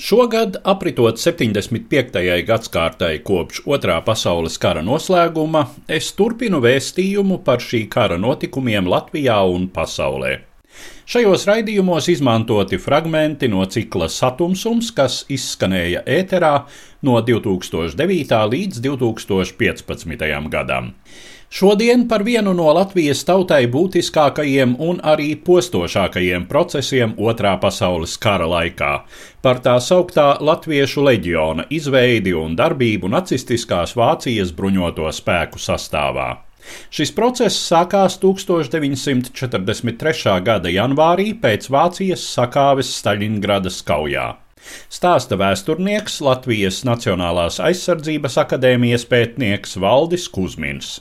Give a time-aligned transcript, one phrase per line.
[0.00, 2.18] Šogad, apritot 75.
[2.46, 9.68] gadsimtai kopš Otrā pasaules kara noslēguma, es turpinu vēstījumu par šī kara notikumiem Latvijā un
[9.70, 10.40] pasaulē.
[11.04, 16.54] Šajos raidījumos izmantoti fragmenti no cikla Satumsums, kas izskanēja ēterā
[17.04, 18.40] no 2009.
[18.54, 20.48] līdz 2015.
[20.50, 20.94] gadam.
[21.50, 29.02] Šodien par vienu no Latvijas tautai būtiskākajiem un arī postošākajiem procesiem Otrā pasaules kara laikā-
[29.44, 36.36] par tā sauktā Latviešu leģiona izveidi un darbību nacistiskās Vācijas bruņoto spēku sastāvā.
[36.90, 40.40] Šis process sākās 1943.
[40.40, 44.36] gada janvārī pēc Vācijas sakāves Staļingradas kaujā.
[44.88, 51.00] Stāsta vēsturnieks Latvijas Nacionālās aizsardzības akadēmijas pētnieks Valdis Kusmins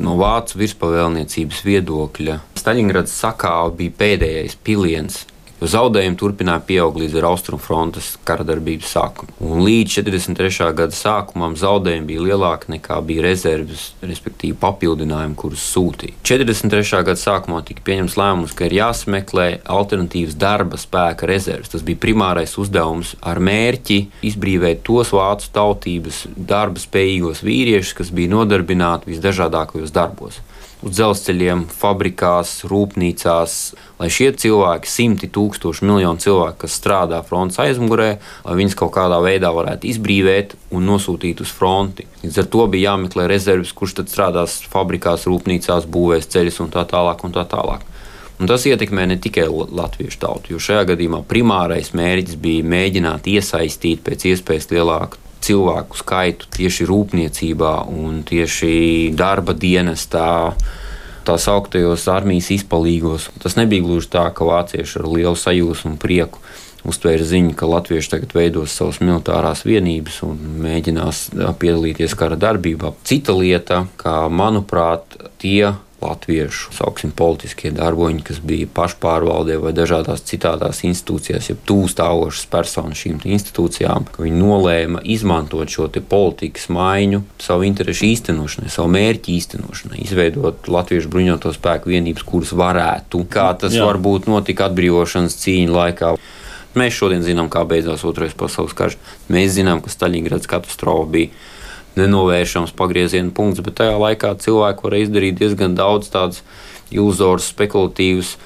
[0.00, 2.38] no vācu virspavēlniecības viedokļa.
[2.60, 5.24] Staļingrads sakāva bija pēdējais piliens
[5.68, 9.34] zaudējumi turpināja pieaugt līdz austrumu frontes kara darbības sākumam.
[9.44, 10.70] Un līdz 43.
[10.78, 16.16] gada sākumam zaudējumi bija lielāki nekā bija rezerves, respektīvi papildinājumi, kurus sūtīja.
[16.26, 17.02] 43.
[17.04, 21.72] gada sākumā tika pieņemts lēmums, ka ir jāsmeklē alternatīvas darba spēka rezerves.
[21.74, 24.00] Tas bija primārais uzdevums ar mērķi
[24.30, 30.40] izbrīvot tos vācu tautības darba spējīgos vīriešus, kas bija nodarbināti visdažādākajos darbos
[30.80, 33.56] uz dzelzceļiem, fabrikās, rūpnīcās,
[34.00, 38.10] lai šie cilvēki, simti tūkstoši, miljoni cilvēku, kas strādā frontes aizmugurē,
[38.46, 42.08] lai viņus kaut kādā veidā varētu izbrīvot un nosūtīt uz fronti.
[42.24, 46.86] Līdz ar to bija jāmeklē rezerves, kurš tad strādās fabrikās, rūpnīcās, būvēs ceļus un tā
[46.88, 47.24] tālāk.
[47.24, 47.84] Un tā tālāk.
[48.40, 54.00] Un tas ietekmē ne tikai latviešu tautu, jo šajā gadījumā primārais mērķis bija mēģināt iesaistīt
[54.06, 60.54] pēc iespējas lielāku cilvēku skaitu tieši rūpniecībā un tieši darba dienestā.
[61.20, 63.28] Tā sauktajos armijas izpalīgos.
[63.42, 66.40] Tas nebija gluži tā, ka vācieši ar lielu sajūsmu un prieku
[66.86, 71.26] uztvēra ziņu, ka latvieši tagad veidos savas militārās vienības un mēģinās
[71.60, 72.94] piedalīties kara darbībā.
[73.04, 80.82] Cita lieta, kā manuprāt, tie latviešu, sauksim, politiskie darboņi, kas bija pašpārvaldē vai dažādās citādās
[80.88, 87.66] institūcijās, ja tūs stāvošas personas šīm institūcijām, ka viņi nolēma izmantot šo politikas maiņu savu
[87.68, 93.86] interesu īstenošanai, savu mērķu īstenošanai, izveidot latviešu bruņoto spēku vienības, kuras varētu, kā tas Jā.
[93.88, 96.14] varbūt notika atbrīvošanas cīņu laikā.
[96.78, 98.94] Mēs šodien zinām, kā beidzās Otrais pasaules karš.
[99.32, 101.32] Mēs zinām, ka Staļingrads katastrofa bija
[101.98, 106.44] nenovēršams pagrieziena punkts, bet tajā laikā cilvēki varēja izdarīt diezgan daudz tādus
[106.90, 108.36] iluzorus, spekulatīvus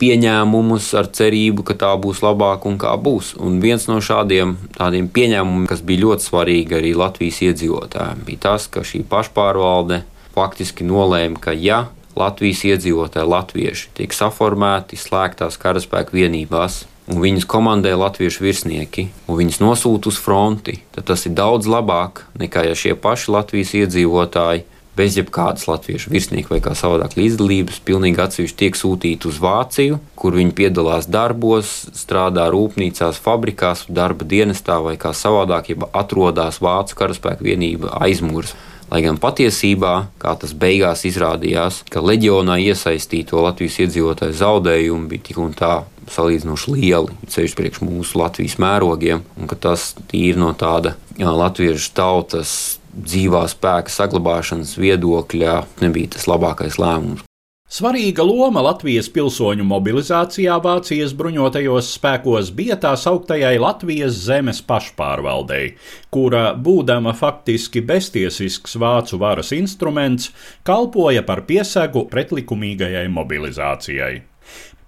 [0.00, 3.34] pieņēmumus ar cerību, ka tā būs labāka un kā būs.
[3.40, 8.82] Un viens no šādiem pieņēmumiem, kas bija ļoti svarīgi arī Latvijas iedzīvotājiem, bija tas, ka
[8.86, 10.02] šī pašpārvalde
[10.34, 11.86] faktiski nolēma, ka ja
[12.18, 19.60] Latvijas iedzīvotāji, latvieši, tiek saformēti slēgtās karaspēku vienībās, un viņas komandē latviešu virsnieki, un viņas
[19.62, 24.64] nosūta uz fronti, tad tas ir daudz labāk nekā ja šie paši Latvijas iedzīvotāji
[24.94, 30.36] bez jebkādas latviešu virsnieka vai kā savādāk līdzdalības, pilnīgi atsevišķi tiek sūtīti uz Vāciju, kur
[30.38, 37.42] viņi piedalās darbos, strādā rūpnīcās, fabrikās, darba dienestā vai kā savādāk, ja atrodas Vācu karaspēka
[37.44, 38.54] vienība aizmugurē.
[38.94, 39.92] Lai gan patiesībā,
[40.22, 45.72] kā tas beigās izrādījās, ka leģionā iesaistīto Latvijas iedzīvotāju zaudējumi bija tik un tā
[46.14, 51.90] salīdzinoši lieli, ceļš priekš mūsu Latvijas mērogiem, un ka tas ir no tāda jā, latviešu
[51.98, 52.54] tautas
[52.94, 57.26] dzīvā spēka saglabāšanas viedokļa nebija tas labākais lēmums.
[57.74, 65.72] Svarīga loma Latvijas pilsoņu mobilizācijā Vācijas bruņotajos spēkos bija tā sauktajai Latvijas zemes pašpārvaldei,
[66.14, 70.30] kura, būdama faktiski beztiesisks vācu varas instruments,
[70.62, 74.12] kalpoja par piesegu pretlikumīgajai mobilizācijai.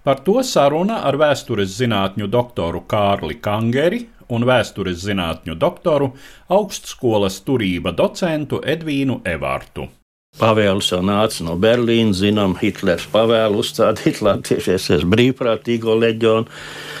[0.07, 6.13] Par to saruna ar vēstures zinātņu doktoru Kārli Kangeri un vēstures zinātņu doktoru
[6.47, 9.91] augstskolas turība docentu Edvīnu Evārtu.
[10.37, 16.45] Pavēlis jau nāca no Berlīnas, zinām, Hitlers pavēlu uzstādīt Latvijas brīvprātīgo leģionu.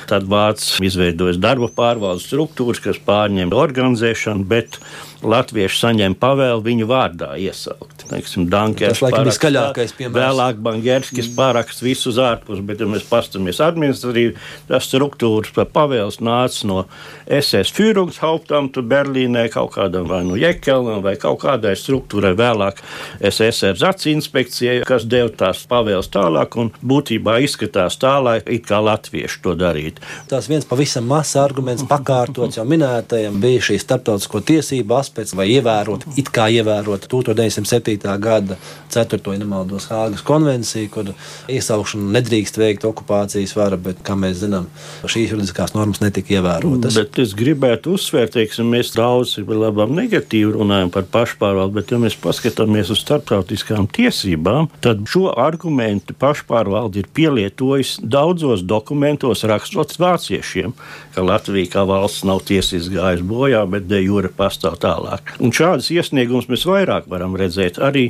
[0.09, 4.79] Tad Vācis izveidojas darba pārvaldes struktūras, kas pārņem organizēšanu, bet
[5.21, 7.96] latvieši saņem pavēlu viņu vārdā iesaukt.
[8.07, 10.17] Teiksim, Dankers, Tas laikam bija skaļākais piemērs.
[10.17, 11.35] Vēlāk Bangerskis mm.
[11.37, 14.35] pārakst visus ārpus, bet, ja mēs pastamies administratīvi,
[14.69, 16.83] tas struktūras pavēles nāca no
[17.27, 22.79] SS Führungshauptam, tu Berlīnē kaut kādam vai nu Jekelam vai kaut kādai struktūrai vēlāk
[23.19, 28.79] SSR Zaci inspekcijai, kas deva tās pavēles tālāk un būtībā izskatās tā, lai it kā
[28.83, 30.03] latvieši to darītu.
[30.31, 36.07] Tas viens pavisam mazs arguments pakārtots jau minētajam bija šī starptautisko tiesību aspekts, vai ievērot,
[36.19, 37.96] it kā ievērot 1907.
[38.03, 38.57] Gada
[38.93, 39.37] 4.
[39.37, 41.11] nemaldos Hāgas konvenciju, kur
[41.51, 44.69] iesaukšanu nedrīkst veikt okupācijas vara, bet, kā mēs zinām,
[45.05, 46.97] šīs juridiskās normas netika ievērotas.
[46.97, 52.17] Bet es gribētu uzsvērt, teiksim, mēs daudz labam negatīvi runājam par pašpārvaldu, bet ja mēs
[52.21, 60.73] paskatāmies uz starptautiskām tiesībām, tad šo argumentu pašpārvalde ir pielietojis daudzos dokumentos rakstot vāciešiem,
[61.15, 65.35] ka Latvija kā valsts nav tiesiski gājusi bojā, bet de jure pastāv tālāk.
[65.43, 68.05] Un šādas iesniegumus mēs vairāk varam redzēt arī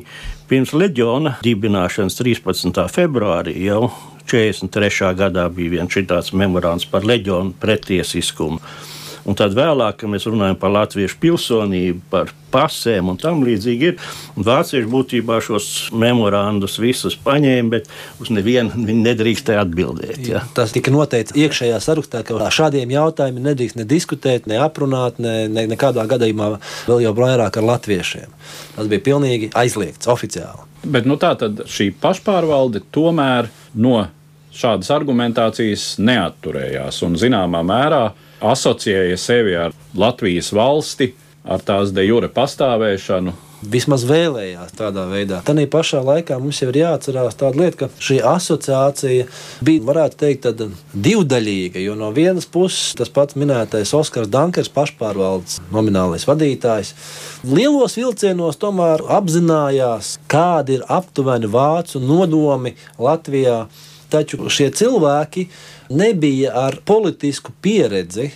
[0.50, 2.84] pirms leģiona dibināšanas 13.
[2.92, 3.88] februārī jau
[4.28, 5.14] 43.
[5.18, 8.60] gadā bija viens šāds memorāns par leģionu pretiesiskumu.
[9.28, 14.44] Un tad vēlāk, kad mēs runājam par latviešu pilsonību, par pasēm un tam līdzīgi, ir
[14.48, 17.90] vācieši būtībā šos memorandus visus paņēma, bet
[18.24, 20.22] uz nevienu viņi nedrīkstēja atbildēt.
[20.30, 20.46] Ja.
[20.56, 25.66] Tas tika noteikts iekšējā sarakstā, ka šādiem jautājumiem nedrīkst ne diskutēt, ne aprunāt, ne, ne
[25.74, 26.54] nekādā gadījumā
[26.88, 28.38] vēl jau vairāk ar latviešiem.
[28.78, 30.64] Tas bija pilnīgi aizliegts oficiāli.
[30.88, 34.06] Bet nu, tā tad šī pašpārvalde tomēr no
[34.56, 38.06] šādas argumentācijas neatturējās un zināmā mērā
[38.42, 41.14] asociēja sevi ar Latvijas valsti,
[41.48, 43.34] ar tās de jure pastāvēšanu.
[43.58, 45.40] Vismaz vēlējās tādā veidā.
[45.46, 49.26] Tādā pašā laikā mums jau ir jāatcerās tāda lieta, ka šī asociācija
[49.66, 50.46] bija, varētu teikt,
[50.94, 51.82] divdaļīga.
[51.82, 56.94] Jo no vienas puses tas pats minētais Oskars Dankers, pašpārvaldes nominālais vadītājs,
[57.50, 63.64] lielos vilcienos tomēr apzinājās, kādi ir aptuveni vācu nodomi Latvijā.
[64.08, 65.50] Taču šie cilvēki
[65.90, 68.32] nebija ar politisku pieredzi.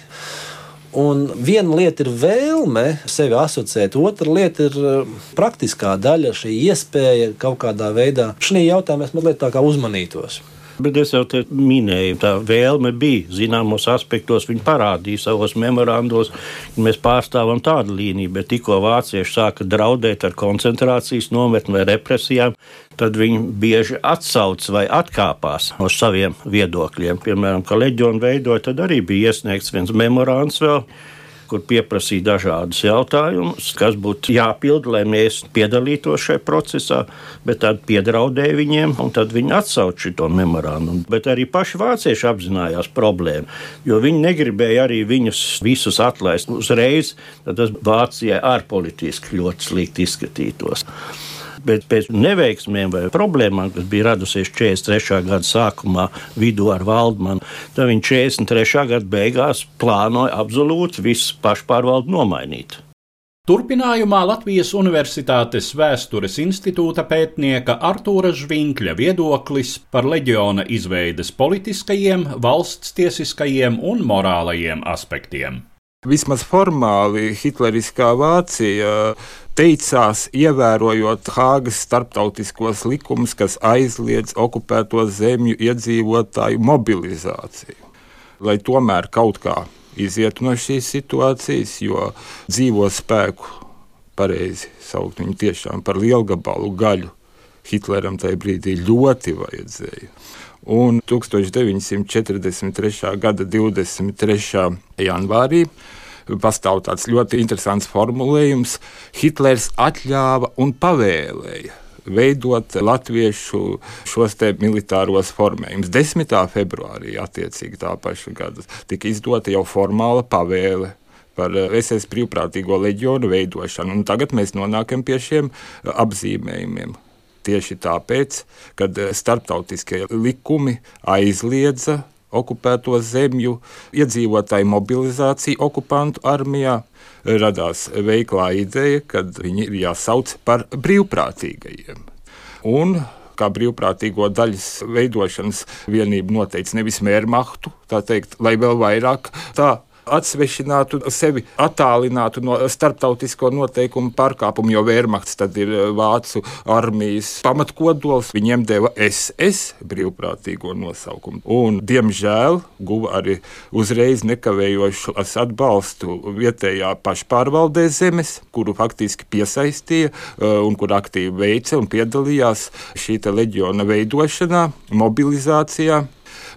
[0.92, 7.30] Un viena lieta ir vēlme sevi asociēt, otra lieta ir eh, praktiskā daļa, šī iespēja
[7.40, 10.42] kaut kādā veidā šajā jautājumā mazliet tā kā uzmanītos.
[10.80, 13.28] Bet es jau te minēju, tā vēlme bija.
[13.36, 16.32] Zināmos aspektos viņi parādīja savos memorandos,
[16.76, 22.56] ka mēs pārstāvam tādu līniju, bet tikko vācieši sāka draudēt ar koncentrācijas nometni vai represijām,
[23.00, 27.22] tad viņi bieži atsauc vai atkāpās no saviem viedokļiem.
[27.24, 30.86] Piemēram, ka leģionu veidoja, tad arī bija iesniegts viens memorands vēl
[31.52, 37.02] kur pieprasīja dažādus jautājumus, kas būtu jāpild, lai mēs piedalītos šajā procesā,
[37.48, 41.04] bet tad piedraudēja viņiem, un tad viņi atsauca šo memorandumu.
[41.12, 43.50] Bet arī paši vācieši apzinājās problēmu,
[43.88, 47.16] jo viņi negribēja arī viņus visus atlaist uzreiz,
[47.46, 50.86] tad tas Vācijai ārpolitiski ļoti slikti izskatītos
[51.66, 55.24] bet pēc neveiksmēm vai problēmām, kas bija radusies 43.
[55.30, 56.08] gada sākumā,
[56.40, 57.44] vidū ar Valdmanu,
[57.76, 58.88] tad viņš 43.
[58.94, 62.82] gada beigās plānoja absolūti visu pašpārvaldu nomainīt.
[63.50, 73.82] Turpinājumā Latvijas Universitātes vēstures institūta pētnieka Artūra Žvinkļa viedoklis par leģiona izveides politiskajiem, valsts tiesiskajiem
[73.82, 75.64] un morālajiem aspektiem.
[76.06, 78.94] Vismaz formāli Hitleriskā Vācija
[79.58, 87.90] teicās, ievērojot Hāgas starptautiskos likumus, kas aizliedz okupēto zemju iedzīvotāju mobilizāciju.
[88.42, 89.60] Lai tomēr kaut kā
[90.00, 92.10] izietu no šīs situācijas, jo
[92.50, 93.60] dzīvo spēku
[94.18, 97.12] pareizi saukt viņu tiešām par lielgabalu gaļu.
[97.68, 100.10] Hitleram tajā brīdī ļoti vajadzēja
[100.66, 103.18] un 1943.
[103.18, 104.78] gada 23.
[104.98, 105.66] janvārī
[106.42, 108.78] pastāv tāds ļoti interesants formulējums.
[109.22, 113.62] Hitlers atļāva un pavēlēja veidot latviešu
[114.10, 115.92] šos militāros formējumus.
[115.94, 116.34] 10.
[116.54, 120.96] februārī, attiecīgi tā paša gada, tika izdota jau formāla pavēle
[121.38, 123.96] par SS brīvprātīgo leģionu veidošanu.
[123.96, 125.52] Un tagad mēs nonākam pie šiem
[125.86, 126.98] apzīmējumiem.
[127.42, 128.44] Tieši tāpēc,
[128.78, 133.58] ka eh, starptautiskie likumi aizliedza okupēto zemju
[133.96, 136.82] iedzīvotāju mobilizāciju okupantu armijā,
[137.26, 142.08] radās veiklā ideja, ka viņi ir jāsauc par brīvprātīgajiem.
[142.68, 143.00] Un
[143.40, 151.02] kā brīvprātīgo daļas veidošanas vienību noteica nevis mērmahtu, tā teikt, lai vēl vairāk tā atsvešinātu
[151.12, 158.32] sevi, attālinātu no starptautisko noteikumu pārkāpumu, jo Wehrmachts tad ir eh, vācu armijas pamatkodols.
[158.36, 161.44] Viņiem deva SS brīvprātīgo nosaukumu.
[161.46, 163.40] Un, diemžēl guva arī
[163.76, 171.90] uzreiz nekavējošu atbalstu vietējā pašpārvaldē zemes, kuru faktiski piesaistīja eh, un kur aktīvi veica un
[171.92, 174.66] piedalījās šī leģiona veidošanā,
[174.98, 176.02] mobilizācijā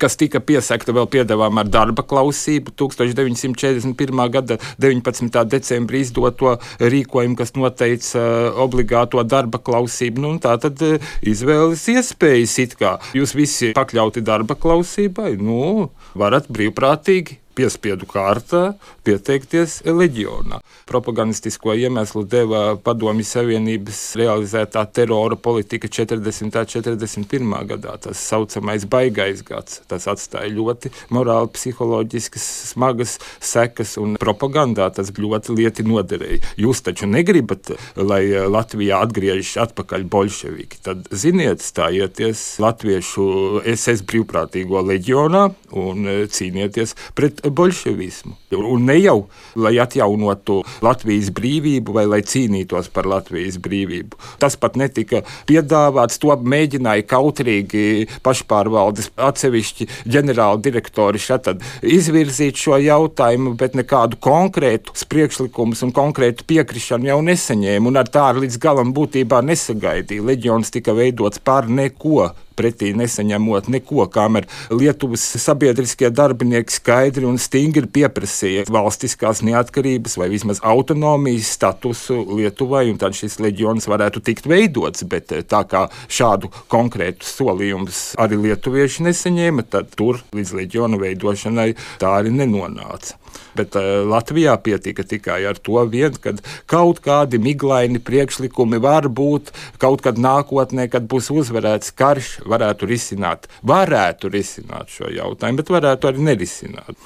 [0.03, 4.25] kas tika piesakta vēl piedāvājumā ar darba klausību 1941.
[4.35, 5.45] gada 19.
[5.51, 10.25] decembrī izdoto rīkojumu, kas noteica uh, obligāto darba klausību.
[10.25, 16.51] Nu, tā tad uh, izvēles iespējas it kā jūs visi pakļauti darba klausībai, nu, varat
[16.53, 18.75] brīvprātīgi piespiedu kārtā
[19.07, 20.61] pieteikties leģionā.
[20.89, 26.45] Propagandistisko iemeslu deva Padomju Savienības realizētā terora politika 40.
[26.45, 27.55] un 41.
[27.71, 27.97] gadā.
[28.05, 29.81] Tas saucamais baigais gads.
[29.89, 36.43] Tas atstāja ļoti morāli, psiholoģiskas, smagas sekas, un propagandā tas ļoti lieti noderēja.
[36.61, 40.83] Jūs taču negribat, lai Latvijā atgriežas atpakaļ bolševiki.
[40.85, 43.27] Tad ziniet, stājieties Latviešu
[43.63, 45.47] SS brīvprātīgo leģionā
[45.81, 48.37] un cīnieties pret bolševismu.
[48.55, 49.27] Un ne jau
[49.59, 54.19] lai atjaunotu Latvijas brīvību vai lai cīnītos par Latvijas brīvību.
[54.43, 56.21] Tas pat netika piedāvāts.
[56.23, 61.51] To mēģināja kautrīgi pašpārvaldes atsevišķi ģenerāla direktori šeit
[61.83, 67.91] izvirzīt šo jautājumu, bet nekādu konkrētu priekšlikumu un konkrētu piekrišanu jau nesaņēma.
[67.91, 70.25] Un ar tādu līdz galam būtībā nesagaidīja.
[70.25, 77.89] Leģions tika veidots par neko pretī nesaņemot neko, kamēr Lietuvas sabiedriskie darbinieki skaidri un stingri
[77.91, 85.07] pieprasīja valstiskās neatkarības vai vismaz autonomijas statusu Lietuvai, un tad šis leģions varētu tikt veidots.
[85.11, 91.73] Bet eh, tā kā šādu konkrētu solījumus arī lietuvieši nesaņēma, tad tur līdz leģiona veidošanai
[92.03, 93.24] tā arī nenonāca.
[93.59, 96.35] Bet uh, Latvijā pietika tikai ar to vien, ka
[96.71, 103.49] kaut kādi miglaini priekšlikumi var būt kaut kad nākotnē, kad būs uzvarēts karš, varētu risināt,
[103.67, 106.99] varētu risināt šo jautājumu, bet varētu arī nerisināt.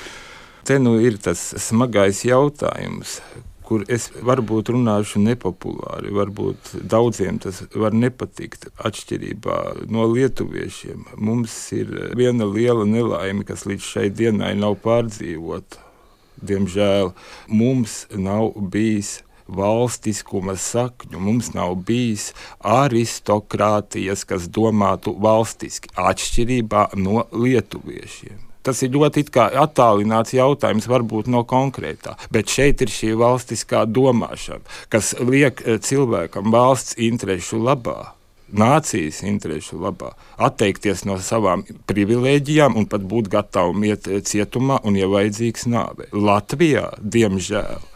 [0.68, 3.18] Te nu ir tas smagais jautājums,
[3.68, 8.70] kur es varbūt runāšu nepopulāri, varbūt daudziem tas var nepatikt.
[8.88, 9.58] Atšķirībā
[9.92, 15.88] no lietuviešiem mums ir viena liela nelaime, kas līdz šai dienai nav pārdzīvota
[16.42, 17.12] diemžēl,
[17.49, 19.18] mums nav bijis
[19.49, 21.21] valstiskuma sakņu.
[21.21, 28.45] Mums nav bijis aristokrātijas, kas domātu valstiski, atšķirībā no lietuviešiem.
[28.68, 34.61] Tas ir ļoti attālināts jautājums, varbūt no konkrētā, bet šeit ir šī valstiskā domāšana,
[34.92, 38.17] kas liek eh, cilvēkam valsts interesu labā
[38.52, 45.09] nācijas interesu labā, atteikties no savām privilēģijām un pat būt gatavam iet cietumā un, ja
[45.11, 46.11] vajadzīgs, nāvei.
[46.12, 47.88] Latvijā, diemžēl,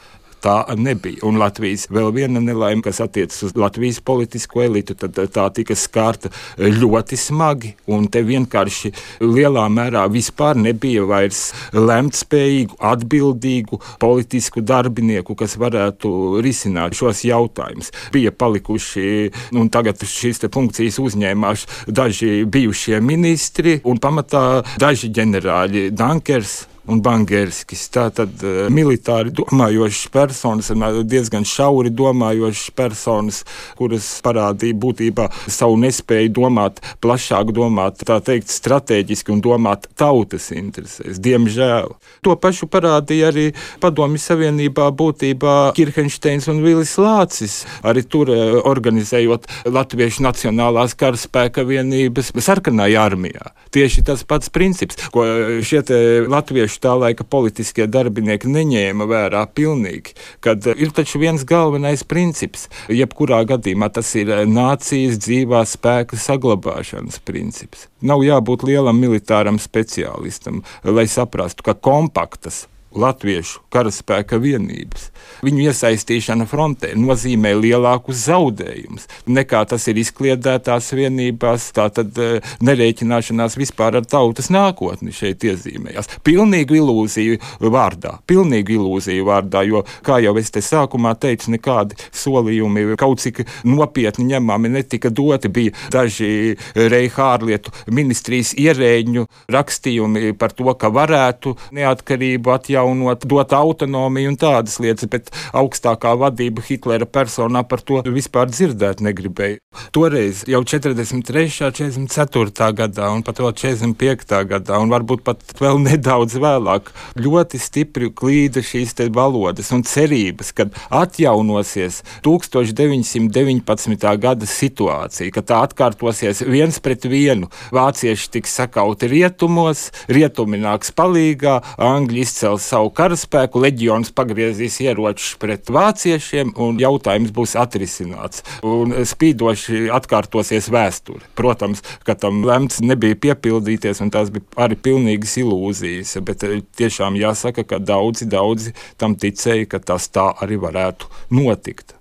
[0.42, 1.22] tā nebija.
[1.26, 6.32] Un Latvijas vēl viena nelaime, kas attiecas uz Latvijas politisko elitu, tad tā tika skārta
[6.58, 7.75] ļoti smagi.
[7.92, 11.44] Un te vienkārši lielā mērā vispār nebija vairs
[11.76, 17.92] lemtspējīgu, atbildīgu politisku darbinieku, kas varētu risināt šos jautājumus.
[18.14, 26.71] Bija palikuši, un tagad šīs funkcijas uzņēmās daži bijušie ministri un pamatā daži ģenerāļi Dankers
[26.90, 27.84] un Bangerskis.
[27.92, 30.70] Tātad uh, militāri domājošas personas,
[31.08, 33.42] diezgan šauri domājošas personas,
[33.78, 41.20] kuras parādīja būtībā savu nespēju domāt plašāk, domāt tā teikt strateģiski un domāt tautas interesēs.
[41.22, 41.94] Diemžēl.
[42.26, 43.46] To pašu parādīja arī
[43.82, 52.32] Padomju Savienībā būtībā Kirhensteins un Vilis Lācis, arī tur uh, organizējot Latviešu Nacionālās karaspēka vienības
[52.42, 53.52] sarkanajā armijā.
[53.72, 55.24] Tieši tas pats princips, ko
[55.64, 55.82] šie
[56.30, 62.68] latviešu tieši tā laika politiskie darbinieki neņēma vērā pilnīgi, kad ir taču viens galvenais princips.
[62.88, 67.88] Jebkurā gadījumā tas ir nācijas dzīvā spēka saglabāšanas princips.
[68.00, 75.08] Nav jābūt lielam militāram speciālistam, lai saprastu, ka kompaktas latviešu karaspēka vienības.
[75.42, 81.70] Viņu iesaistīšana frontē nozīmē lielākus zaudējumus nekā tas ir izkliedētās vienībās.
[81.76, 82.28] Tā tad e,
[82.64, 86.11] nerēķināšanās vispār ar tautas nākotni šeit iezīmējās.
[86.26, 87.40] Pilnīgi ilūziju
[87.72, 93.42] vārdā, pilnīgi ilūziju vārdā, jo, kā jau es te sākumā teicu, nekādi solījumi kaut cik
[93.68, 95.50] nopietni ņemami netika doti.
[95.52, 103.52] Bija daži Reiha ārlietu ministrijas ierēģņu rakstījumi par to, ka varētu neatkarību atjaunot atjaunot, dot
[103.52, 109.58] autonomiju un tādas lietas, bet augstākā vadība Hitlera personā par to vispār dzirdēt negribēja.
[109.92, 111.48] Toreiz jau 43.
[111.72, 112.72] 44.
[112.76, 114.42] gadā un pat vēl 45.
[114.48, 120.74] gadā un varbūt pat vēl nedaudz vēlāk ļoti stipri klīda šīs valodas un cerības, kad
[120.90, 124.16] atjaunosies 1919.
[124.20, 127.48] gada situācija, ka tā atkārtosies viens pret vienu.
[127.72, 135.68] Vācieši tiks sakauti rietumos, rietumi nāks palīgā, Angļi izcels savu karaspēku, leģions pagriezīs ieročus pret
[135.72, 138.44] vāciešiem un jautājums būs atrisināts.
[138.64, 141.24] Un spīdoši atkārtosies vēsture.
[141.38, 146.16] Protams, ka tam lemts nebija piepildīties, un tās bija arī pilnīgas ilūzijas.
[146.26, 151.96] Bet eh, tiešām jāsaka, ka daudzi, daudzi tam ticēja, ka tas tā arī varētu notikt.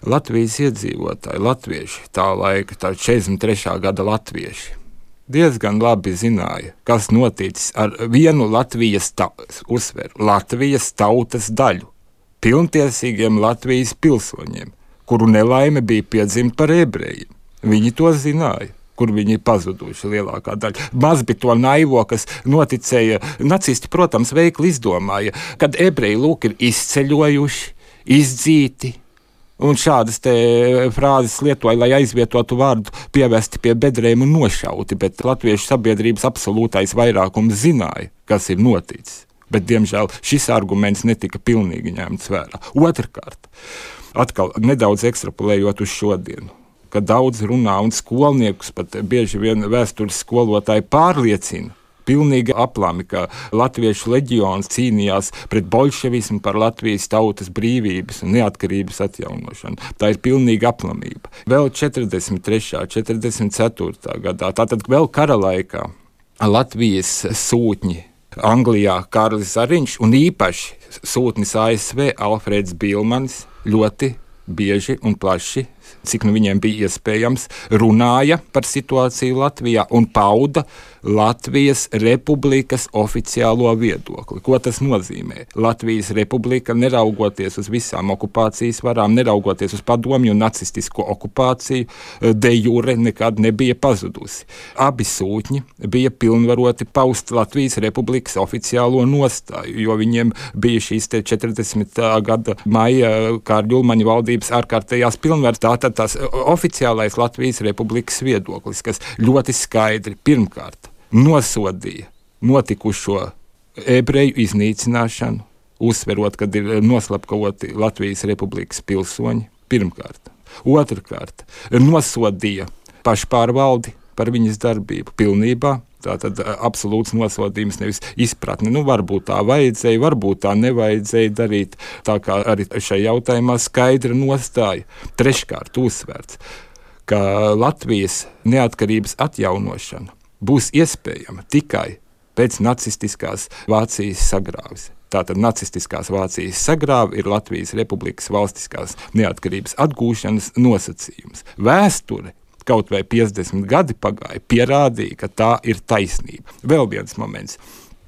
[0.00, 3.74] Latvijas iedzīvotāji, latvieši, tā laika, tā 43.
[3.84, 4.79] gada latvieši,
[5.32, 9.30] diezgan labi zināja, kas noticis ar vienu Latvijas, ta
[9.68, 11.88] uzsveru, Latvijas tautas daļu,
[12.44, 14.74] pilntiesīgiem Latvijas pilsoņiem,
[15.06, 17.30] kuru nelaime bija piedzimt par ebrejiem.
[17.60, 20.90] Viņi to zināja kur viņi ir pazuduši lielākā daļa.
[21.00, 23.22] Maz bija to naivo, kas noticēja.
[23.40, 27.70] Nacisti, protams, veikli izdomāja, kad ebreji lūk ir izceļojuši,
[28.20, 28.92] izdzīti,
[29.60, 30.20] Un šādas
[30.96, 37.58] frāzes lietoja, lai aizvietotu vārdu pievesti pie bedrēm un nošauti, bet latviešu sabiedrības absolūtais vairākums
[37.60, 39.26] zināja, kas ir noticis.
[39.50, 42.60] Bet, diemžēl, šis arguments netika pilnībā ņemts vērā.
[42.78, 43.50] Otrakārt,
[44.14, 46.54] atkal nedaudz ekstrapolējot uz šodienu,
[46.94, 51.74] kad daudz runā un skolniekus, pat bieži vien vēstures skolotāji pārliecina,
[52.10, 59.80] pilnīgi aplami, ka Latviešu leģions cīnījās pret bolševismu par Latvijas tautas brīvības un neatkarības atjaunošanu.
[60.00, 61.30] Tā ir pilnīga aplamība.
[61.50, 62.60] Vēl 43.
[62.82, 64.20] un 44.
[64.26, 65.86] gadā, tātad vēl kara laikā,
[66.40, 67.98] Latvijas sūtņi
[68.46, 74.14] Anglijā Kārlis Zariņš un īpaši sūtnis ASV Alfrēds Bilmans ļoti
[74.50, 75.66] bieži un plaši
[76.06, 77.46] cik nu viņiem bija iespējams,
[77.80, 80.64] runāja par situāciju Latvijā un pauda
[81.02, 84.40] Latvijas republikas oficiālo viedokli.
[84.44, 85.46] Ko tas nozīmē?
[85.56, 91.86] Latvijas republika, neraugoties uz visām okupācijas varām, neraugoties uz padomju un nacistisko okupāciju,
[92.20, 94.44] de jure nekad nebija pazudusi.
[94.76, 102.04] Abi sūtņi bija pilnvaroti paust Latvijas republikas oficiālo nostāju, jo viņiem bija šīs 40.
[102.28, 105.64] gada maija Kārļa Ulmaņa valdības ārkārtējās pilnvaras.
[105.64, 112.08] Tātad tas oficiālais Latvijas republikas viedoklis, kas ļoti skaidri pirmkārt nosodīja
[112.40, 113.30] notikušo
[113.86, 115.44] ebreju iznīcināšanu,
[115.80, 119.46] uzsverot, ka ir noslapkavoti Latvijas republikas pilsoņi.
[119.70, 120.32] Pirmkārt,
[120.66, 122.66] otrkārt, nosodīja
[123.06, 125.78] pašpārvaldi par viņas darbību pilnībā.
[126.00, 128.70] Tā tad absolūts nosodījums, nevis izpratne.
[128.72, 131.76] Nu, varbūt tā vajadzēja, varbūt tā nevajadzēja darīt.
[132.08, 134.86] Tā kā arī šajā jautājumā skaidra nostāja.
[135.20, 136.40] Treškārt, uzsvērts,
[137.04, 137.20] ka
[137.52, 142.00] Latvijas neatkarības atjaunošana būs iespējama tikai
[142.38, 144.90] pēc nacistiskās Vācijas sagrāves.
[145.10, 151.42] Tātad nacistiskās Vācijas sagrāve ir Latvijas Republikas valstiskās neatkarības atgūšanas nosacījums.
[151.58, 152.36] Vēsture
[152.70, 156.54] kaut vai 50 gadi pagāja, pierādīja, ka tā ir taisnība.
[156.62, 157.58] Vēl viens moments.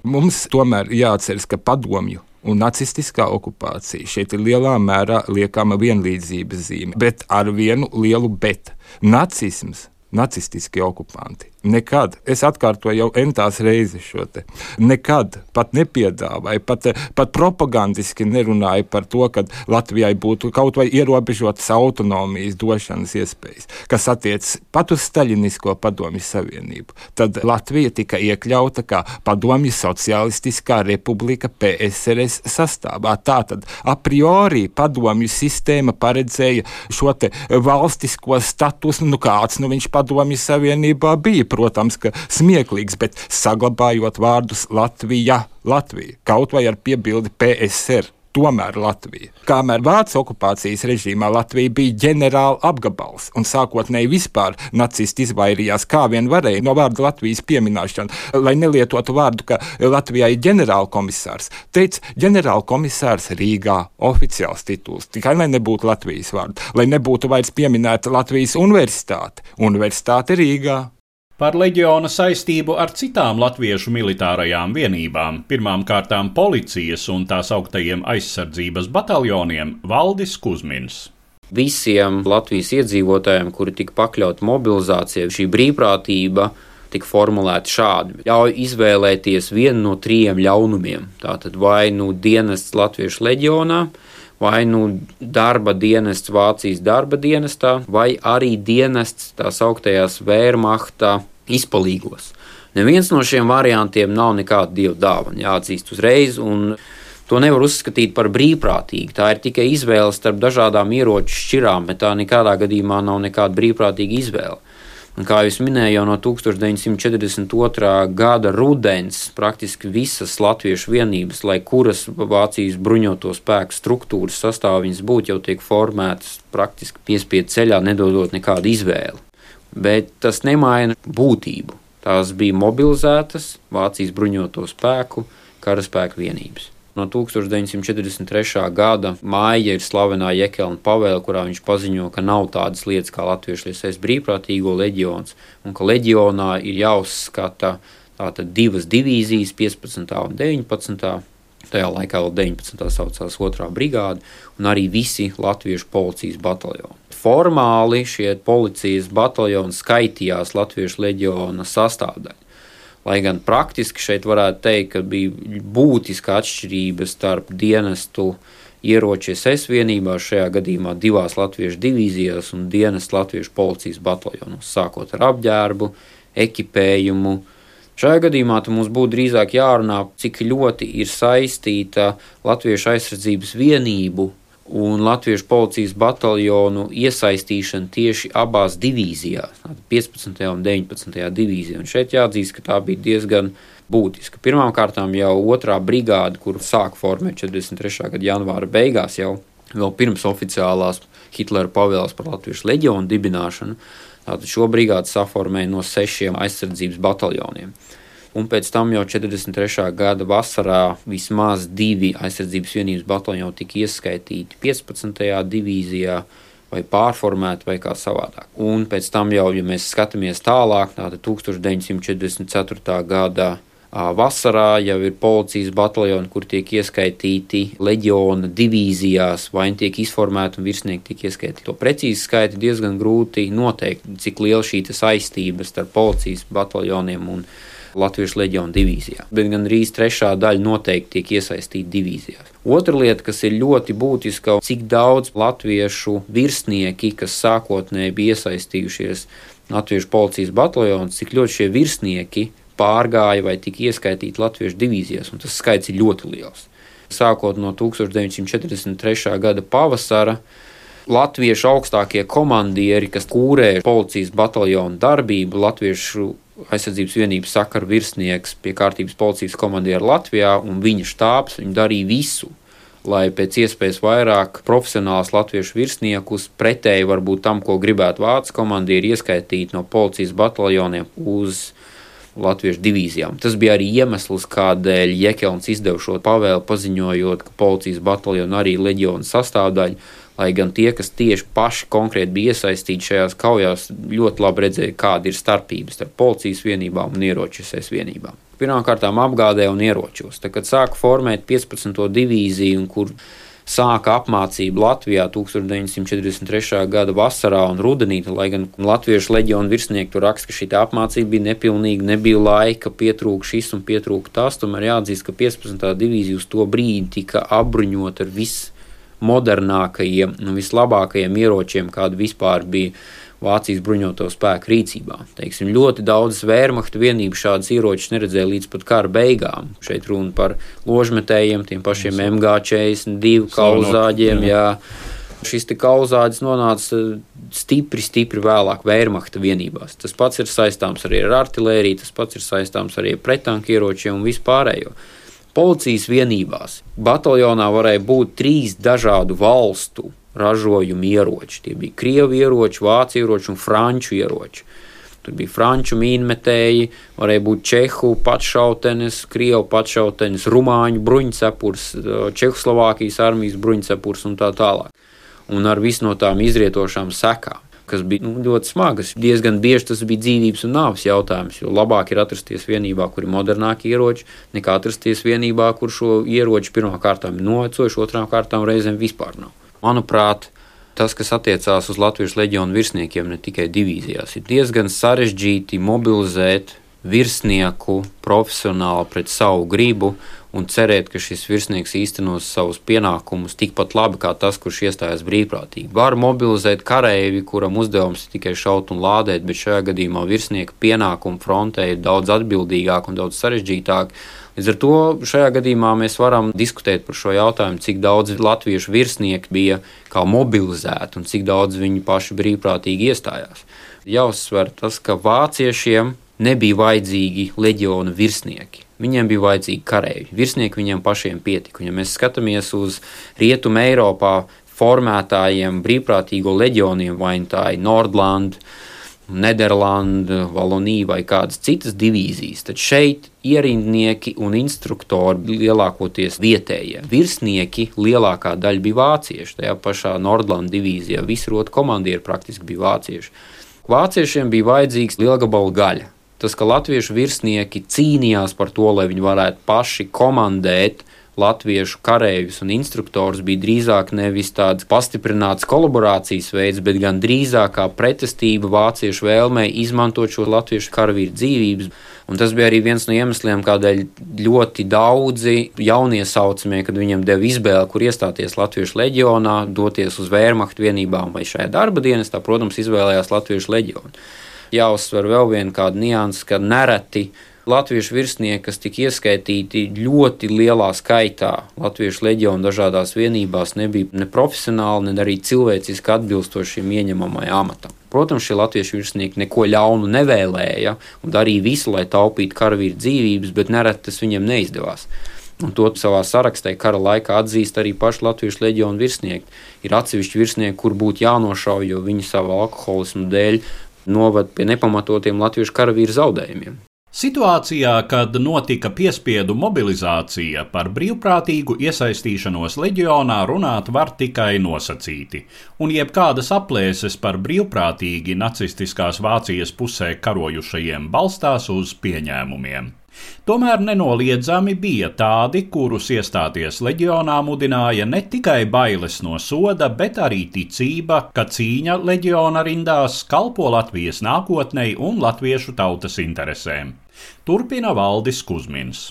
[0.06, 6.98] Mums tomēr jāatceras, ka padomju un nacistiskā okupācija šeit ir lielā mērā liekama vienlīdzības zīme,
[6.98, 8.74] bet ar vienu lielu bet.
[9.02, 11.48] Nacisms nacistiskie okupanti.
[11.62, 14.42] Nekad, es atkārtoju jau entās reizes šo te,
[14.82, 21.70] nekad pat nepiedāvāju, pat, pat propagandiski nerunāju par to, ka Latvijai būtu kaut vai ierobežotas
[21.70, 26.98] autonomijas došanas iespējas, kas attiecas pat uz Staļinisko padomju savienību.
[27.14, 33.14] Tad Latvija tika iekļauta kā padomju socialistiskā republika PSRS sastāvā.
[33.22, 37.14] Tātad a priori padomju sistēma paredzēja šo
[37.62, 41.98] valstisko statusu, nu kāds nu viņš padomju padomju savienībā bija, protams,
[42.32, 48.10] smieklīgs, bet saglabājot vārdus Latvija, Latvija, kaut vai ar piebildi PSR.
[48.32, 49.28] Tomēr Latvija.
[49.44, 56.30] Kamēr Vācijas okupācijas režīmā Latvija bija ģenerāla apgabals un sākotnēji vispār nacisti izvairījās kā vien
[56.32, 61.50] varēja no vārda Latvijas pieminēšana, lai nelietotu vārdu, ka Latvijā ir ģenerāla komisārs.
[61.76, 68.12] Teica, ģenerāla komisārs Rīgā oficiāls tituls, tikai lai nebūtu Latvijas vārdu, lai nebūtu vairs pieminēta
[68.16, 70.80] Latvijas universitāte, universitāte Rīgā.
[71.42, 78.86] Par leģiona saistību ar citām latviešu militārajām vienībām, pirmām kārtām policijas un tās augtajiem aizsardzības
[78.94, 81.08] bataljoniem, Valdis Kusmins
[81.50, 86.46] visiem Latvijas iedzīvotājiem, kuri tika pakļauti mobilizācijai, šī brīvprātība
[86.94, 91.10] tika formulēti šādi: ļauj izvēlēties vienu no trim ļaunumiem.
[91.26, 93.80] Tātad vai nu dienests Latviešu leģionā,
[94.38, 94.84] vai nu
[95.18, 102.32] darba dienests Vācijas darba dienestā, vai arī dienests tā sauktajās Vērmachta izpalīgos.
[102.76, 106.38] Neviens no šiem variantiem nav nekāda dieva dāvana, jāatzīst uzreiz.
[107.30, 109.14] To nevar uzskatīt par brīvprātīgu.
[109.16, 114.18] Tā ir tikai izvēle starp dažādām ieroču šķirām, bet tā nekādā gadījumā nav nekāda brīvprātīga
[114.18, 114.58] izvēle.
[115.12, 117.88] Un kā jau minēju, jau no 1942.
[118.16, 125.42] gada rudens praktiski visas latviešu vienības, lai kuras Vācijas bruņoto spēku struktūras sastāvviņas būtu, jau
[125.44, 129.20] tiek formētas praktiski piespiedu ceļā, nedodot nekādu izvēli.
[129.72, 131.78] Bet tas nemaina būtību.
[132.02, 135.24] Tās bija mobilizētas Vācijas bruņoto spēku
[135.62, 136.72] karaspēku vienības.
[136.92, 138.66] No 1943.
[138.76, 143.70] gada māja ir slavenā Jekelna pavēle, kurā viņš paziņo, ka nav tādas lietas kā latviešu
[143.70, 145.32] liesais brīvprātīgo leģions,
[145.64, 147.78] un ka leģionā ir jāuzskata
[148.20, 150.12] tātad divas divīzijas, 15.
[150.20, 151.14] un 19.
[151.72, 152.90] Tajā laikā vēl 19.
[152.92, 154.20] saucās otrā brigāde,
[154.58, 156.98] un arī visi latviešu policijas bataljoni.
[157.22, 162.38] Formāli šie policijas bataljoni skaitījās Latviešu leģiona sastāvdaļā.
[163.06, 168.32] Lai gan praktiski šeit varētu teikt, ka bija būtiska atšķirība starp dienestu
[168.82, 175.26] ieroču SS vienībās, šajā gadījumā divās latviešu divīzijās un dienestu latviešu policijas bataljonos, sākot ar
[175.32, 175.90] apģērbu,
[176.46, 177.34] ekipējumu.
[177.98, 182.14] Šajā gadījumā mums būtu drīzāk jārunā, cik ļoti ir saistīta
[182.46, 184.30] latviešu aizsardzības vienību
[184.66, 190.42] un Latviešu policijas bataljonu iesaistīšana tieši abās divīzijās, 15.
[190.50, 191.18] un 19.
[191.34, 191.80] divīzijā.
[191.82, 193.52] Un šeit jāatzīst, ka tā bija diezgan
[193.92, 194.40] būtiska.
[194.42, 198.12] Pirmkārt, jau otrā brigāde, kur sāka formēt 43.
[198.14, 199.40] gada janvāra beigās, jau
[199.98, 203.76] pirms oficiālās Hitlera pavēles par Latviešu leģionu dibināšanu,
[204.26, 207.72] tātad šo brigādi saformēja no sešiem aizsardzības bataljoniem
[208.38, 209.88] un pēc tam jau 43.
[209.96, 215.26] gada vasarā vismaz divi aizsardzības vienības bataljoni jau tika ieskaitīti 15.
[215.56, 216.22] divīzijā.
[216.72, 218.46] Vai pārformēti, vai kā savādāk.
[218.64, 222.94] Un pēc tam jau, ja mēs skatāmies tālāk, tātad 1944.
[223.04, 223.48] gada
[223.92, 230.64] vasarā jau ir policijas bataljoni, kur tiek ieskaitīti leģiona divīzijās, vai viņi tiek izformēti un
[230.64, 231.66] virsnieki tiek ieskaitīti.
[231.66, 237.44] To precīzi skaiti diezgan grūti noteikt, cik liela šī saistība starp policijas bataljoniem un
[237.98, 239.26] Latvijas leģiona divīzijā.
[239.34, 242.50] Bet gan arī trešā daļa noteikti tiek iesaistīta divīzijās.
[242.62, 249.26] Otra lieta, kas ir ļoti būtiska, cik daudz latviešu virsnieki, kas sākotnēji bija iesaistījušies
[249.72, 255.56] Latvijas policijas bataljonā, cik ļoti šie virsnieki pārgāja vai tika ieskaitīti Latvijas divīzijās, un tas
[255.58, 256.68] skaits ir ļoti liels.
[257.12, 259.38] Sākot no 1943.
[259.42, 260.38] gada pavasara,
[261.10, 266.28] Latviešu augstākie komandieri, kas kūrēja policijas bataljonu darbību, latviešu
[266.70, 272.50] aizsardzības vienības sakaru virsnieks pie kārtības policijas komandieru Latvijā un viņa štābs viņa darīja visu.
[273.02, 279.74] Lai pēc iespējas vairāk profesionālus latviešu virsniekus, pretēji varbūt tam, ko gribētu vācu komandieri, ieskaitīt
[279.74, 281.72] no policijas bataljoniem uz
[282.38, 283.40] latviešu divīzijām.
[283.42, 289.26] Tas bija arī iemesls, kādēļ Jekels izdeva šo pavēli, paziņojot, ka policijas bataljona arī leģiona
[289.26, 289.98] sastāvdaļa
[290.38, 295.30] lai gan tie, kas tieši paši konkrēti bija iesaistīti šajās kaujās, ļoti labi redzēja, kāda
[295.30, 298.38] ir starpības starp policijas vienībām un ieroču SS vienībām.
[298.62, 300.38] Pirmkārt, apgādē un ieročos.
[300.38, 301.98] Tad, kad sāka formēt 15.
[302.14, 303.10] divīziju, kur
[303.68, 306.82] sāka apmācību Latvijā 1943.
[306.90, 311.48] gada vasarā un rudenī, lai gan latviešu leģionu virsnieki tur raksta, ka šī apmācība bija
[311.50, 314.60] nepilnīga, nebija laika, pietrūka šis un pietrūka tas.
[314.62, 315.90] Tomēr jāatzīst, ka 15.
[315.98, 318.70] divīzija uz to brīdi tika apbruņota ar visu
[319.22, 322.94] modernākajiem un vislabākajiem ieročiem, kāda vispār bija
[323.42, 325.16] Vācijas bruņoto spēku rīcībā.
[325.38, 329.72] Teiksim, ļoti daudzas vērmahtu vienības šādas ieročus neredzēja līdz pat kara beigām.
[329.82, 330.54] Šeit runa par
[330.86, 334.44] ložmetējiem, tiem pašiem MG42 kauzāģiem.
[334.46, 334.66] Jā.
[335.42, 337.00] Šis kauzāģis nonāca
[337.50, 339.96] stipri, stipri vēlāk Vērmachta vienībās.
[339.98, 344.20] Tas pats ir saistāms arī ar artēriju, tas pats ir saistāms arī ar pretanku ieročiem
[344.20, 344.94] un vispārējo.
[345.52, 351.60] Policijas vienībās bataljonā varēja būt trīs dažādu valstu ražojumu ieroči.
[351.66, 354.64] Tie bija krievu ieroči, vācu ieroči un franču ieroči.
[355.22, 356.86] Tur bija franču mīnmetēji,
[357.20, 361.84] varēja būt čehu patšautenes, krievu patšautenes, rumāņu bruņcepurs,
[362.38, 364.90] Čehoslovākijas armijas bruņcepurs un tā tālāk.
[365.52, 369.12] Un ar visu no tām izrietošām sekām kas bija nu, ļoti smagas.
[369.18, 373.32] Diezgan bieži tas bija dzīvības un nāves jautājums, jo labāk ir atrasties vienībā, kur ir
[373.34, 379.00] modernāki ieroči, nekā atrasties vienībā, kur šo ieroču pirmā kārtā ir novecojuši, otrām kārtām reizēm
[379.00, 379.54] vispār nav.
[379.82, 380.50] Manuprāt,
[380.98, 388.02] tas, kas attiecās uz Latvijas leģionu virsniekiem, ne tikai divīzijās, ir diezgan sarežģīti mobilizēt virsnieku
[388.22, 390.14] profesionāli pret savu gribu
[390.52, 395.88] un cerēt, ka šis virsnieks īstenos savus pienākumus tikpat labi kā tas, kurš iestājas brīvprātīgi.
[395.96, 401.40] Var mobilizēt kareivi, kuram uzdevums ir tikai šaut un lādēt, bet šajā gadījumā virsnieka pienākumu
[401.42, 404.12] frontē ir daudz atbildīgāk un daudz sarežģītāk.
[404.58, 404.96] Līdz ar to
[405.30, 409.80] šajā gadījumā mēs varam diskutēt par šo jautājumu, cik daudz latviešu virsnieku bija
[410.12, 413.64] mobilizēti un cik daudz viņi paši brīvprātīgi iestājās.
[414.04, 416.12] Jāuzsver tas, ka vāciešiem
[416.42, 418.81] nebija vajadzīgi leģiona virsnieki.
[419.02, 420.28] Viņiem bija vajadzīgi kareivi.
[420.38, 421.82] Virsnieki viņiem pašiem pietika.
[421.82, 423.00] Ja mēs skatāmies uz
[423.40, 424.34] rietumu Eiropā
[424.78, 428.60] formētājiem, brīvprātīgo leģioniem, vai nu tā ir Nordlanda,
[429.32, 437.04] Nederlanda, Valonija vai kādas citas divīzijas, tad šeit ierindnieki un instruktori lielākoties vietējie.
[437.08, 439.58] Virsnieki lielākā daļa bija vācieši.
[439.62, 443.32] Tajā pašā Nordlanda divīzijā visi rotu komandieri praktiski bija vācieši.
[443.90, 446.11] Vāciešiem bija vajadzīgs lielgabala gaļa
[446.42, 451.06] tas, ka latviešu virsnieki cīnījās par to, lai viņi varētu paši komandēt
[451.40, 457.86] latviešu karavīrus un instruktorus, bija drīzāk nevis tāds pastiprināts kolaborācijas veids, bet gan drīzāk kā
[457.96, 461.88] pretestība vāciešu vēlmei izmantot šo latviešu karavīru dzīvības.
[462.28, 464.04] Un tas bija arī viens no iemesliem, kādēļ
[464.44, 470.84] ļoti daudzi jaunie saucamie, kad viņiem deva izvēli, kur iestāties Latviešu leģionā, doties uz Vērmachtu
[470.84, 474.14] vienībām vai šajā darba dienestā, protams, izvēlējās Latviešu leģionu
[474.74, 477.28] jāuzsver vēl viena kāda nianses, ka nereti
[477.66, 485.12] latviešu virsnieki, kas tika ieskaitīti ļoti lielā skaitā latviešu leģionu dažādās vienībās, nebija ne profesionāli,
[485.12, 487.94] ne arī cilvēciski atbilstoši šim ieņemamajam amatam.
[488.12, 493.70] Protams, šie latviešu virsnieki neko ļaunu nevēlēja un darīja visu, lai taupītu karavīru dzīvības, bet
[493.72, 495.06] nereti tas viņiem neizdevās.
[495.62, 499.46] Un to savā sarakstā kara laikā atzīst arī paši latviešu leģionu virsnieki.
[499.86, 503.60] Ir atsevišķi virsnieki, kur būtu jānošauj, jo viņi savu alkoholismu dēļ
[504.06, 506.80] novad pie nepamatotiem latviešu karavīru zaudējumiem.
[507.12, 515.42] Situācijā, kad notika piespiedu mobilizācija, par brīvprātīgu iesaistīšanos leģionā runāt var tikai nosacīti,
[515.84, 522.88] un jebkādas aplēses par brīvprātīgi nacistiskās Vācijas pusē karojušajiem balstās uz pieņēmumiem.
[523.46, 530.44] Tomēr nenoliedzami bija tādi, kurus iestāties leģionā mudināja ne tikai bailes no soda, bet arī
[530.54, 536.94] ticība, ka cīņa leģiona rindās kalpo Latvijas nākotnei un latviešu tautas interesēm.
[537.44, 539.10] Turpina Valdis Kusmins.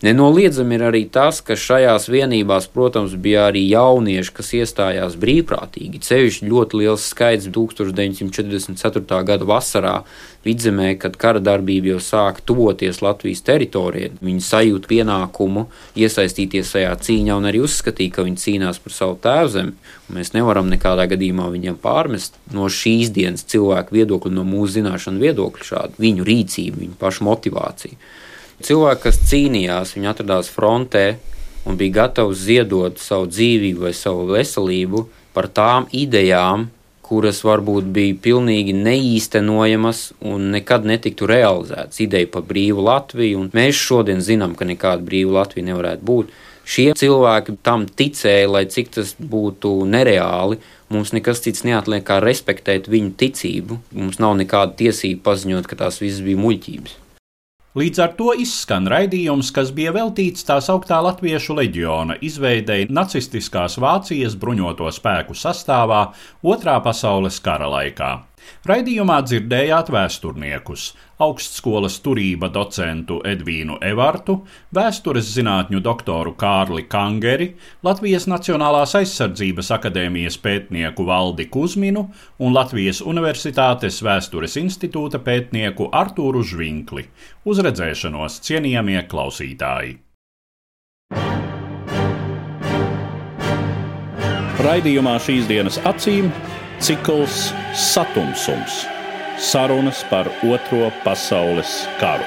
[0.00, 6.00] Nenoliedzami ir arī tas, ka šajās vienībās, protams, bija arī jaunieši, kas iestājās brīvprātīgi.
[6.06, 9.18] Ceļš ļoti liels skaits 1944.
[9.28, 9.98] gada vasarā
[10.46, 14.14] vidzemē, kad kara darbība jau sāka tuvoties Latvijas teritorijai.
[14.24, 15.66] Viņi sajūta pienākumu
[16.00, 19.76] iesaistīties šajā cīņā un arī uzskatīja, ka viņi cīnās par savu tēvzemi.
[20.16, 25.70] Mēs nevaram nekādā gadījumā viņiem pārmest no šīs dienas cilvēku viedokļa, no mūsu zināšanu viedokļa
[25.74, 28.00] šādu viņu rīcību, viņu pašu motivāciju.
[28.60, 31.04] Cilvēki, kas cīnījās, viņi atradās frontē
[31.68, 36.68] un bija gatavi ziedot savu dzīvību vai savu veselību par tām idejām,
[37.10, 41.98] kuras varbūt bija pilnīgi neīstenojamas un nekad netiktu realizētas.
[42.04, 46.30] Ideja par brīvu Latviju, un mēs šodien zinām, ka nekāda brīva Latvija nevarētu būt.
[46.70, 50.60] Šie cilvēki tam ticēja, lai cik tas būtu nereāli.
[50.92, 53.80] Mums nekas cits neatliek kā respektēt viņu ticību.
[53.96, 56.98] Mums nav nekāda tiesība paziņot, ka tās visas bija muļķības.
[57.78, 64.34] Līdz ar to izskan raidījums, kas bija veltīts tā sauktā Latviešu leģiona izveidei nacistiskās Vācijas
[64.34, 66.00] bruņoto spēku sastāvā
[66.42, 68.10] Otrā pasaules kara laikā.
[68.68, 74.40] Raidījumā dzirdējāt vēsturniekus, augstskolas turība docentu Edvīnu Evartu,
[74.76, 77.54] vēstures zinātņu doktoru Kārli Kangeri,
[77.86, 82.06] Latvijas Nacionālās aizsardzības akadēmijas pētnieku Valdi Kuzminu
[82.38, 87.08] un Latvijas Universitātes vēstures institūta pētnieku Artūru Žvinkli.
[87.48, 89.98] Uz redzēšanos, cienījamie klausītāji!
[94.60, 96.26] Raidījumā šīs dienas acīm
[96.80, 98.86] Cikls Satumsums-
[99.50, 102.24] sarunas par Otro pasaules karu.